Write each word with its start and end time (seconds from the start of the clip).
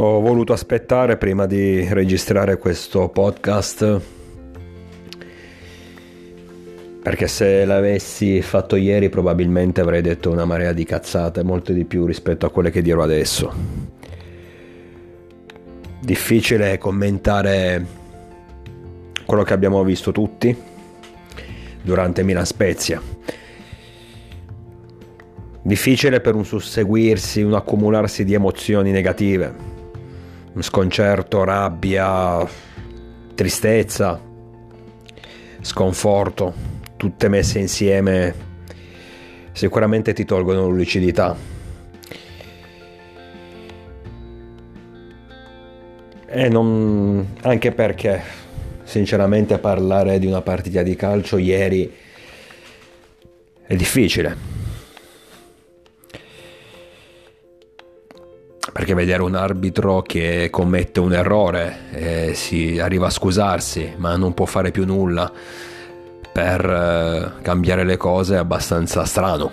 Ho 0.00 0.20
voluto 0.20 0.52
aspettare 0.52 1.16
prima 1.16 1.46
di 1.46 1.84
registrare 1.92 2.56
questo 2.56 3.08
podcast 3.08 4.00
perché 7.02 7.26
se 7.26 7.64
l'avessi 7.64 8.40
fatto 8.40 8.76
ieri 8.76 9.08
probabilmente 9.08 9.80
avrei 9.80 10.00
detto 10.00 10.30
una 10.30 10.44
marea 10.44 10.72
di 10.72 10.84
cazzate, 10.84 11.42
molte 11.42 11.74
di 11.74 11.84
più 11.84 12.06
rispetto 12.06 12.46
a 12.46 12.50
quelle 12.52 12.70
che 12.70 12.80
dirò 12.80 13.02
adesso. 13.02 13.52
Difficile 16.00 16.78
commentare 16.78 17.84
quello 19.26 19.42
che 19.42 19.52
abbiamo 19.52 19.82
visto 19.82 20.12
tutti 20.12 20.56
durante 21.82 22.22
Milan 22.22 22.46
Spezia. 22.46 23.02
Difficile 25.60 26.20
per 26.20 26.36
un 26.36 26.44
susseguirsi, 26.44 27.42
un 27.42 27.54
accumularsi 27.54 28.22
di 28.22 28.34
emozioni 28.34 28.92
negative 28.92 29.77
sconcerto, 30.62 31.44
rabbia, 31.44 32.46
tristezza, 33.34 34.20
sconforto, 35.60 36.52
tutte 36.96 37.28
messe 37.28 37.58
insieme 37.58 38.46
sicuramente 39.52 40.12
ti 40.12 40.24
tolgono 40.24 40.68
lucidità. 40.68 41.36
E 46.30 46.48
non... 46.48 47.34
anche 47.42 47.72
perché 47.72 48.22
sinceramente 48.84 49.58
parlare 49.58 50.18
di 50.18 50.26
una 50.26 50.42
partita 50.42 50.82
di 50.82 50.94
calcio 50.94 51.38
ieri 51.38 51.92
è 53.66 53.74
difficile 53.74 54.57
perché 58.88 58.94
vedere 58.94 59.22
un 59.22 59.34
arbitro 59.34 60.00
che 60.00 60.48
commette 60.50 61.00
un 61.00 61.12
errore 61.12 61.90
e 61.92 62.32
si 62.34 62.78
arriva 62.78 63.08
a 63.08 63.10
scusarsi 63.10 63.94
ma 63.96 64.16
non 64.16 64.32
può 64.32 64.46
fare 64.46 64.70
più 64.70 64.86
nulla 64.86 65.30
per 66.32 66.64
eh, 66.64 67.42
cambiare 67.42 67.84
le 67.84 67.98
cose 67.98 68.36
è 68.36 68.38
abbastanza 68.38 69.04
strano. 69.04 69.50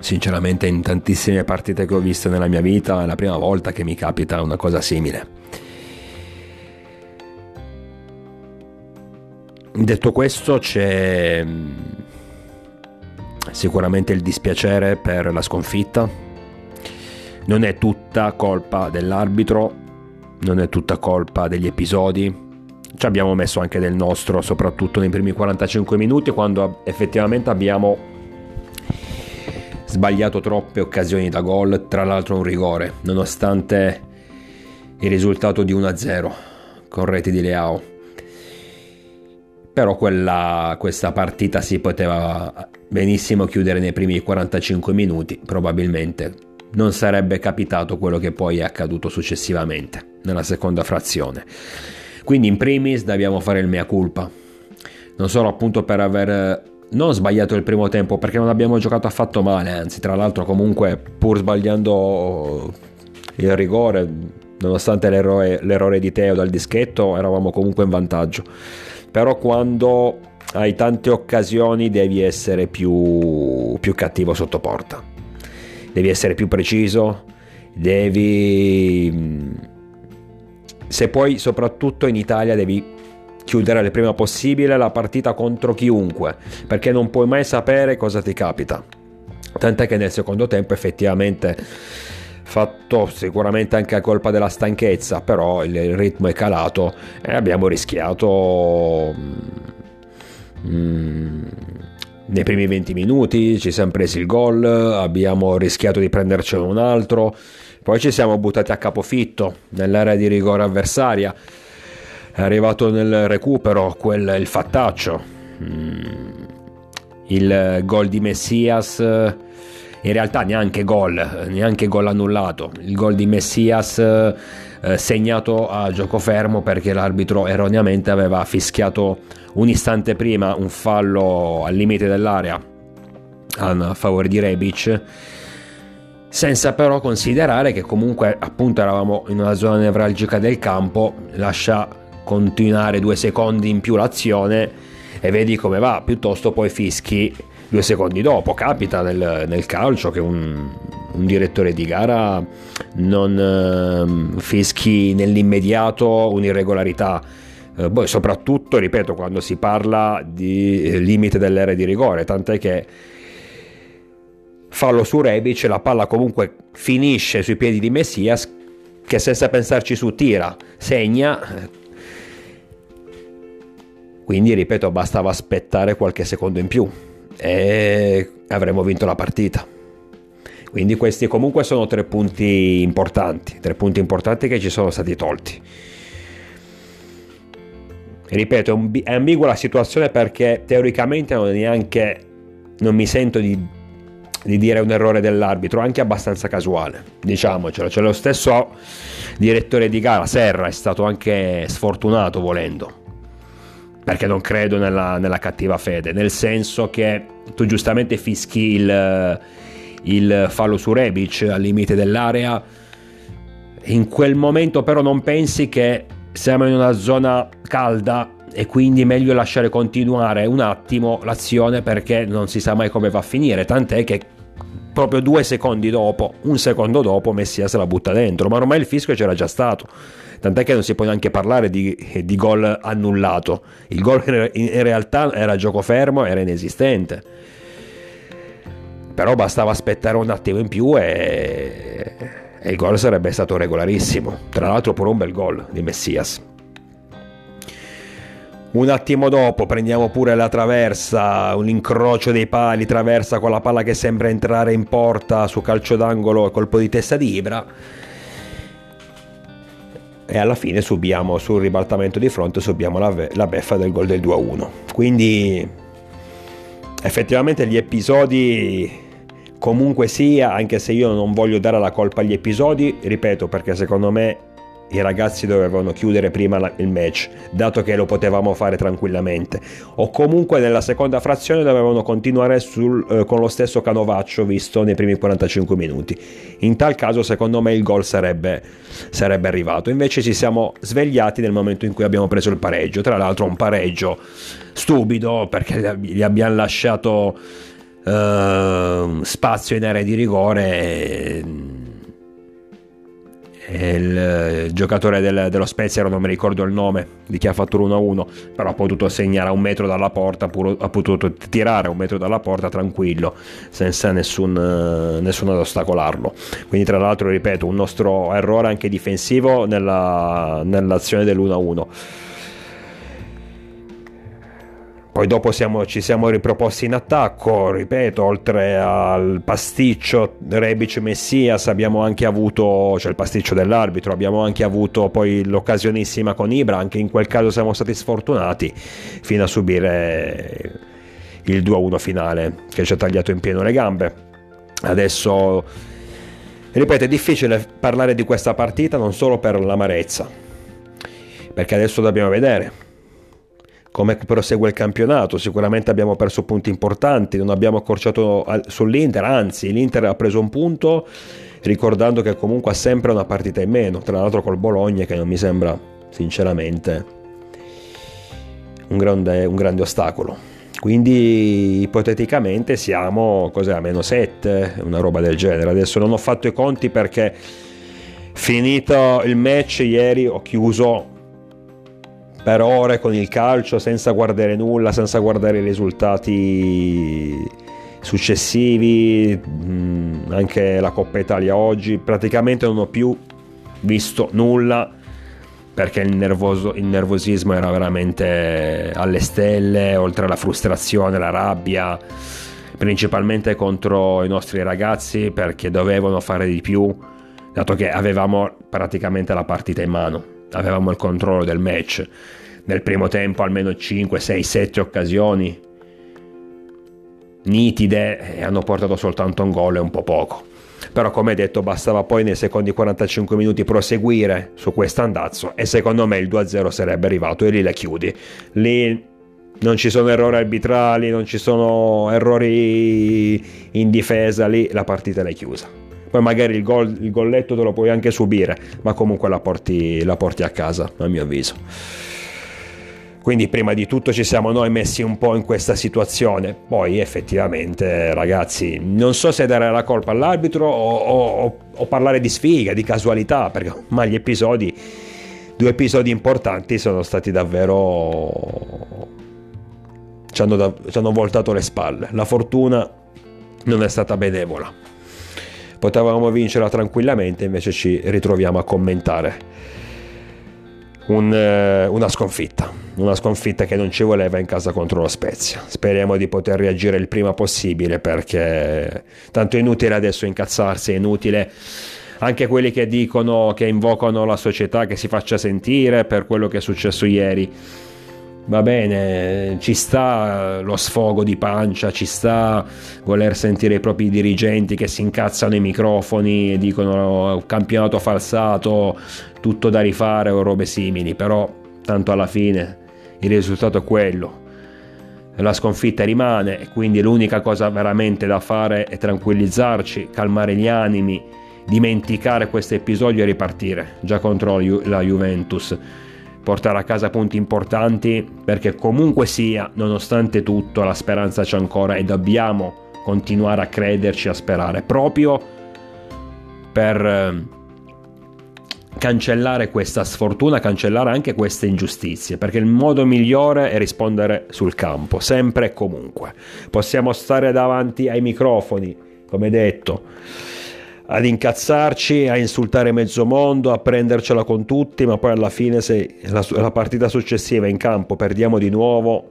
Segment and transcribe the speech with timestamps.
[0.00, 3.84] Sinceramente in tantissime partite che ho visto nella mia vita è la prima volta che
[3.84, 5.26] mi capita una cosa simile.
[9.74, 11.72] Detto questo c'è mm,
[13.50, 16.24] sicuramente il dispiacere per la sconfitta
[17.46, 19.72] non è tutta colpa dell'arbitro,
[20.40, 22.44] non è tutta colpa degli episodi.
[22.96, 28.14] Ci abbiamo messo anche del nostro, soprattutto nei primi 45 minuti, quando effettivamente abbiamo
[29.86, 34.00] sbagliato troppe occasioni da gol, tra l'altro un rigore, nonostante
[35.00, 36.30] il risultato di 1-0
[36.88, 37.94] con reti di Leao.
[39.72, 47.38] Però quella, questa partita si poteva benissimo chiudere nei primi 45 minuti, probabilmente non sarebbe
[47.38, 51.44] capitato quello che poi è accaduto successivamente, nella seconda frazione.
[52.24, 54.28] Quindi in primis dobbiamo fare il mea culpa,
[55.16, 59.42] non solo appunto per aver non sbagliato il primo tempo perché non abbiamo giocato affatto
[59.42, 62.72] male, anzi tra l'altro comunque pur sbagliando
[63.36, 64.08] il rigore,
[64.58, 68.42] nonostante l'errore, l'errore di Teo dal dischetto, eravamo comunque in vantaggio.
[69.10, 70.18] Però quando
[70.52, 75.14] hai tante occasioni devi essere più, più cattivo sotto porta
[75.96, 77.24] devi essere più preciso,
[77.72, 79.54] devi...
[80.88, 82.84] Se poi soprattutto in Italia devi
[83.44, 86.36] chiudere il prima possibile la partita contro chiunque,
[86.66, 88.84] perché non puoi mai sapere cosa ti capita.
[89.58, 91.56] Tant'è che nel secondo tempo effettivamente
[92.42, 96.92] fatto sicuramente anche a colpa della stanchezza, però il ritmo è calato
[97.22, 99.14] e abbiamo rischiato
[100.66, 101.15] mm,
[102.36, 107.34] nei primi 20 minuti ci siamo presi il gol, abbiamo rischiato di prendercelo un altro,
[107.82, 111.34] poi ci siamo buttati a capofitto nell'area di rigore avversaria.
[112.32, 115.22] È arrivato nel recupero quel, il fattaccio,
[115.62, 116.44] mm,
[117.28, 119.02] il gol di Messias,
[120.06, 124.34] in realtà neanche gol, neanche gol annullato, il gol di Messias eh,
[124.96, 129.18] segnato a gioco fermo perché l'arbitro erroneamente aveva fischiato
[129.54, 132.74] un istante prima un fallo al limite dell'area.
[133.58, 135.00] A favore di Rebic.
[136.28, 141.88] Senza però considerare che comunque appunto eravamo in una zona nevralgica del campo lascia
[142.22, 144.70] continuare due secondi in più l'azione
[145.18, 146.02] e vedi come va.
[146.04, 147.34] Piuttosto poi fischi
[147.68, 150.68] due secondi dopo capita nel, nel calcio che un,
[151.12, 152.44] un, direttore di gara
[152.94, 157.22] non eh, fischi nell'immediato un'irregolarità
[157.78, 162.86] eh, poi soprattutto, ripeto, quando si parla di eh, limite dell'era di rigore, tant'è che
[164.70, 168.50] fallo su Rebic, la palla comunque finisce sui piedi di Messias
[169.06, 171.38] che senza pensarci su tira, segna.
[174.24, 176.88] Quindi, ripeto, bastava aspettare qualche secondo in più
[177.36, 179.66] e avremmo vinto la partita.
[180.70, 185.62] Quindi questi comunque sono tre punti importanti, tre punti importanti che ci sono stati tolti
[188.28, 192.24] ripeto, è ambigua la situazione perché teoricamente non neanche,
[192.78, 193.58] non mi sento di,
[194.42, 197.88] di dire un errore dell'arbitro, anche abbastanza casuale, diciamocelo.
[197.88, 198.70] Cioè lo stesso
[199.38, 203.04] direttore di gara, Serra, è stato anche sfortunato volendo,
[204.06, 207.26] perché non credo nella, nella cattiva fede, nel senso che
[207.56, 209.40] tu giustamente fischi il,
[210.02, 212.62] il fallo su Rebic al limite dell'area,
[213.86, 219.04] in quel momento però non pensi che siamo in una zona calda e quindi è
[219.04, 223.64] meglio lasciare continuare un attimo l'azione perché non si sa mai come va a finire,
[223.64, 224.20] tant'è che
[224.96, 228.86] proprio due secondi dopo, un secondo dopo Messia se la butta dentro, ma ormai il
[228.86, 229.86] fischio c'era già stato.
[230.40, 233.62] Tant'è che non si può neanche parlare di, di gol annullato.
[233.88, 234.22] Il gol
[234.54, 237.22] in realtà era gioco fermo, era inesistente.
[239.12, 242.16] Però bastava aspettare un attimo in più e,
[242.58, 244.38] e il gol sarebbe stato regolarissimo.
[244.48, 246.40] Tra l'altro pure un bel gol di Messias.
[248.76, 253.82] Un attimo dopo prendiamo pure la traversa, un incrocio dei pali, traversa con la palla
[253.82, 257.64] che sembra entrare in porta su calcio d'angolo, colpo di testa di Ibra.
[260.26, 264.20] E alla fine subiamo sul ribaltamento di fronte, subiamo la, la beffa del gol del
[264.20, 264.68] 2-1.
[264.92, 265.66] Quindi
[267.02, 269.04] effettivamente gli episodi
[269.58, 274.10] comunque sia, anche se io non voglio dare la colpa agli episodi, ripeto perché secondo
[274.10, 274.36] me
[274.90, 279.60] i ragazzi dovevano chiudere prima il match, dato che lo potevamo fare tranquillamente,
[279.96, 284.94] o comunque nella seconda frazione dovevano continuare sul, eh, con lo stesso canovaccio visto nei
[284.94, 286.16] primi 45 minuti.
[286.60, 288.62] In tal caso, secondo me, il gol sarebbe,
[289.10, 289.90] sarebbe arrivato.
[289.90, 293.00] Invece ci siamo svegliati nel momento in cui abbiamo preso il pareggio.
[293.00, 294.18] Tra l'altro, un pareggio
[294.72, 297.36] stupido perché gli abbiamo lasciato
[298.04, 300.64] eh, spazio in area di rigore.
[300.70, 301.44] E,
[303.68, 308.26] il giocatore del, dello Spezia, non mi ricordo il nome di chi ha fatto l'1-1,
[308.54, 311.96] però ha potuto segnare a un metro dalla porta, pur, ha potuto tirare a un
[311.96, 313.34] metro dalla porta tranquillo,
[313.70, 314.52] senza nessun,
[315.20, 316.32] nessuno ad ostacolarlo.
[316.68, 321.86] Quindi tra l'altro, ripeto, un nostro errore anche difensivo nella, nell'azione dell'1-1
[325.16, 332.02] poi dopo siamo, ci siamo riproposti in attacco, ripeto, oltre al pasticcio Rebic Messias abbiamo
[332.02, 337.08] anche avuto, cioè il pasticcio dell'arbitro, abbiamo anche avuto poi l'occasionissima con Ibra, anche in
[337.08, 340.80] quel caso siamo stati sfortunati fino a subire
[341.44, 344.14] il 2-1 finale che ci ha tagliato in pieno le gambe.
[344.82, 345.64] Adesso,
[346.72, 350.28] ripeto, è difficile parlare di questa partita non solo per l'amarezza,
[351.54, 352.84] perché adesso dobbiamo vedere
[353.96, 355.38] come prosegue il campionato.
[355.38, 361.06] Sicuramente abbiamo perso punti importanti, non abbiamo accorciato sull'Inter, anzi l'Inter ha preso un punto
[361.62, 365.26] ricordando che comunque ha sempre una partita in meno, tra l'altro col Bologna che non
[365.26, 367.06] mi sembra sinceramente
[368.88, 370.36] un grande, un grande ostacolo.
[370.78, 375.70] Quindi ipoteticamente siamo cos'è, a meno 7, una roba del genere.
[375.70, 377.32] Adesso non ho fatto i conti perché
[378.34, 381.14] finito il match ieri ho chiuso
[382.46, 387.34] per ore con il calcio senza guardare nulla, senza guardare i risultati
[388.00, 393.18] successivi, mm, anche la Coppa Italia oggi, praticamente non ho più
[393.80, 394.88] visto nulla
[395.74, 401.98] perché il, nervoso, il nervosismo era veramente alle stelle, oltre alla frustrazione, la rabbia,
[402.78, 406.96] principalmente contro i nostri ragazzi perché dovevano fare di più,
[407.52, 412.06] dato che avevamo praticamente la partita in mano avevamo il controllo del match.
[412.64, 415.60] Nel primo tempo almeno 5, 6, 7 occasioni
[417.44, 420.44] nitide e hanno portato soltanto un gol e un po' poco.
[420.92, 426.06] Però come detto bastava poi nei secondi 45 minuti proseguire su questo andazzo e secondo
[426.06, 428.14] me il 2-0 sarebbe arrivato e lì la chiudi.
[428.52, 429.04] Lì
[429.58, 435.34] non ci sono errori arbitrali, non ci sono errori in difesa, lì la partita l'hai
[435.34, 435.85] chiusa
[436.16, 440.02] poi magari il, gol, il golletto te lo puoi anche subire, ma comunque la porti,
[440.02, 441.54] la porti a casa, a mio avviso.
[443.20, 448.14] Quindi prima di tutto ci siamo noi messi un po' in questa situazione, poi effettivamente
[448.14, 452.82] ragazzi non so se dare la colpa all'arbitro o, o, o parlare di sfiga, di
[452.82, 454.74] casualità, perché ormai gli episodi,
[455.54, 458.30] due episodi importanti sono stati davvero...
[460.30, 462.88] ci hanno, da, ci hanno voltato le spalle, la fortuna
[463.64, 464.94] non è stata benevola
[465.90, 469.54] potevamo vincerla tranquillamente, invece ci ritroviamo a commentare.
[471.06, 475.62] Un, eh, una sconfitta, una sconfitta che non ci voleva in casa contro lo Spezia.
[475.64, 481.52] Speriamo di poter reagire il prima possibile perché tanto è inutile adesso incazzarsi, è inutile.
[482.18, 486.56] Anche quelli che dicono che invocano la società che si faccia sentire per quello che
[486.56, 487.48] è successo ieri
[488.46, 492.64] va bene, ci sta lo sfogo di pancia, ci sta
[493.04, 498.98] voler sentire i propri dirigenti che si incazzano i microfoni e dicono campionato falsato,
[499.40, 501.52] tutto da rifare o robe simili, però
[501.84, 502.78] tanto alla fine
[503.20, 504.44] il risultato è quello.
[505.36, 511.22] La sconfitta rimane e quindi l'unica cosa veramente da fare è tranquillizzarci, calmare gli animi,
[511.66, 515.76] dimenticare questo episodio e ripartire già contro la Juventus
[516.46, 522.04] portare a casa punti importanti perché comunque sia, nonostante tutto, la speranza c'è ancora e
[522.04, 525.42] dobbiamo continuare a crederci, a sperare, proprio
[526.70, 527.46] per eh,
[528.96, 535.18] cancellare questa sfortuna, cancellare anche queste ingiustizie, perché il modo migliore è rispondere sul campo,
[535.18, 536.32] sempre e comunque.
[536.70, 538.96] Possiamo stare davanti ai microfoni,
[539.28, 540.02] come detto,
[541.06, 546.16] ad incazzarci, a insultare mezzo mondo, a prendercela con tutti, ma poi alla fine se
[546.28, 549.28] la, la partita successiva in campo perdiamo di nuovo,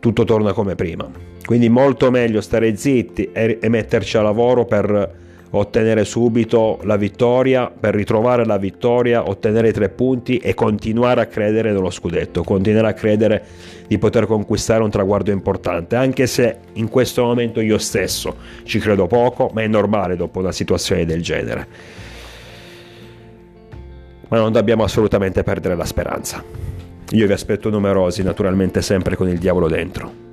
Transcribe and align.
tutto 0.00 0.24
torna 0.24 0.52
come 0.52 0.74
prima. 0.74 1.08
Quindi 1.44 1.68
molto 1.68 2.10
meglio 2.10 2.40
stare 2.40 2.76
zitti 2.76 3.30
e, 3.32 3.58
e 3.60 3.68
metterci 3.68 4.16
a 4.16 4.22
lavoro 4.22 4.64
per 4.64 5.22
ottenere 5.58 6.04
subito 6.04 6.78
la 6.82 6.96
vittoria, 6.96 7.70
per 7.70 7.94
ritrovare 7.94 8.44
la 8.44 8.58
vittoria, 8.58 9.28
ottenere 9.28 9.68
i 9.68 9.72
tre 9.72 9.88
punti 9.88 10.38
e 10.38 10.54
continuare 10.54 11.20
a 11.20 11.26
credere 11.26 11.72
nello 11.72 11.90
scudetto, 11.90 12.42
continuare 12.42 12.88
a 12.88 12.92
credere 12.92 13.44
di 13.86 13.98
poter 13.98 14.26
conquistare 14.26 14.82
un 14.82 14.90
traguardo 14.90 15.30
importante, 15.30 15.96
anche 15.96 16.26
se 16.26 16.56
in 16.74 16.88
questo 16.88 17.24
momento 17.24 17.60
io 17.60 17.78
stesso 17.78 18.36
ci 18.64 18.78
credo 18.78 19.06
poco, 19.06 19.50
ma 19.52 19.62
è 19.62 19.66
normale 19.66 20.16
dopo 20.16 20.38
una 20.40 20.52
situazione 20.52 21.04
del 21.04 21.22
genere. 21.22 21.66
Ma 24.28 24.38
non 24.38 24.52
dobbiamo 24.52 24.82
assolutamente 24.84 25.42
perdere 25.42 25.76
la 25.76 25.84
speranza. 25.84 26.42
Io 27.10 27.26
vi 27.26 27.32
aspetto 27.32 27.70
numerosi, 27.70 28.22
naturalmente 28.22 28.82
sempre 28.82 29.14
con 29.16 29.28
il 29.28 29.38
diavolo 29.38 29.68
dentro. 29.68 30.23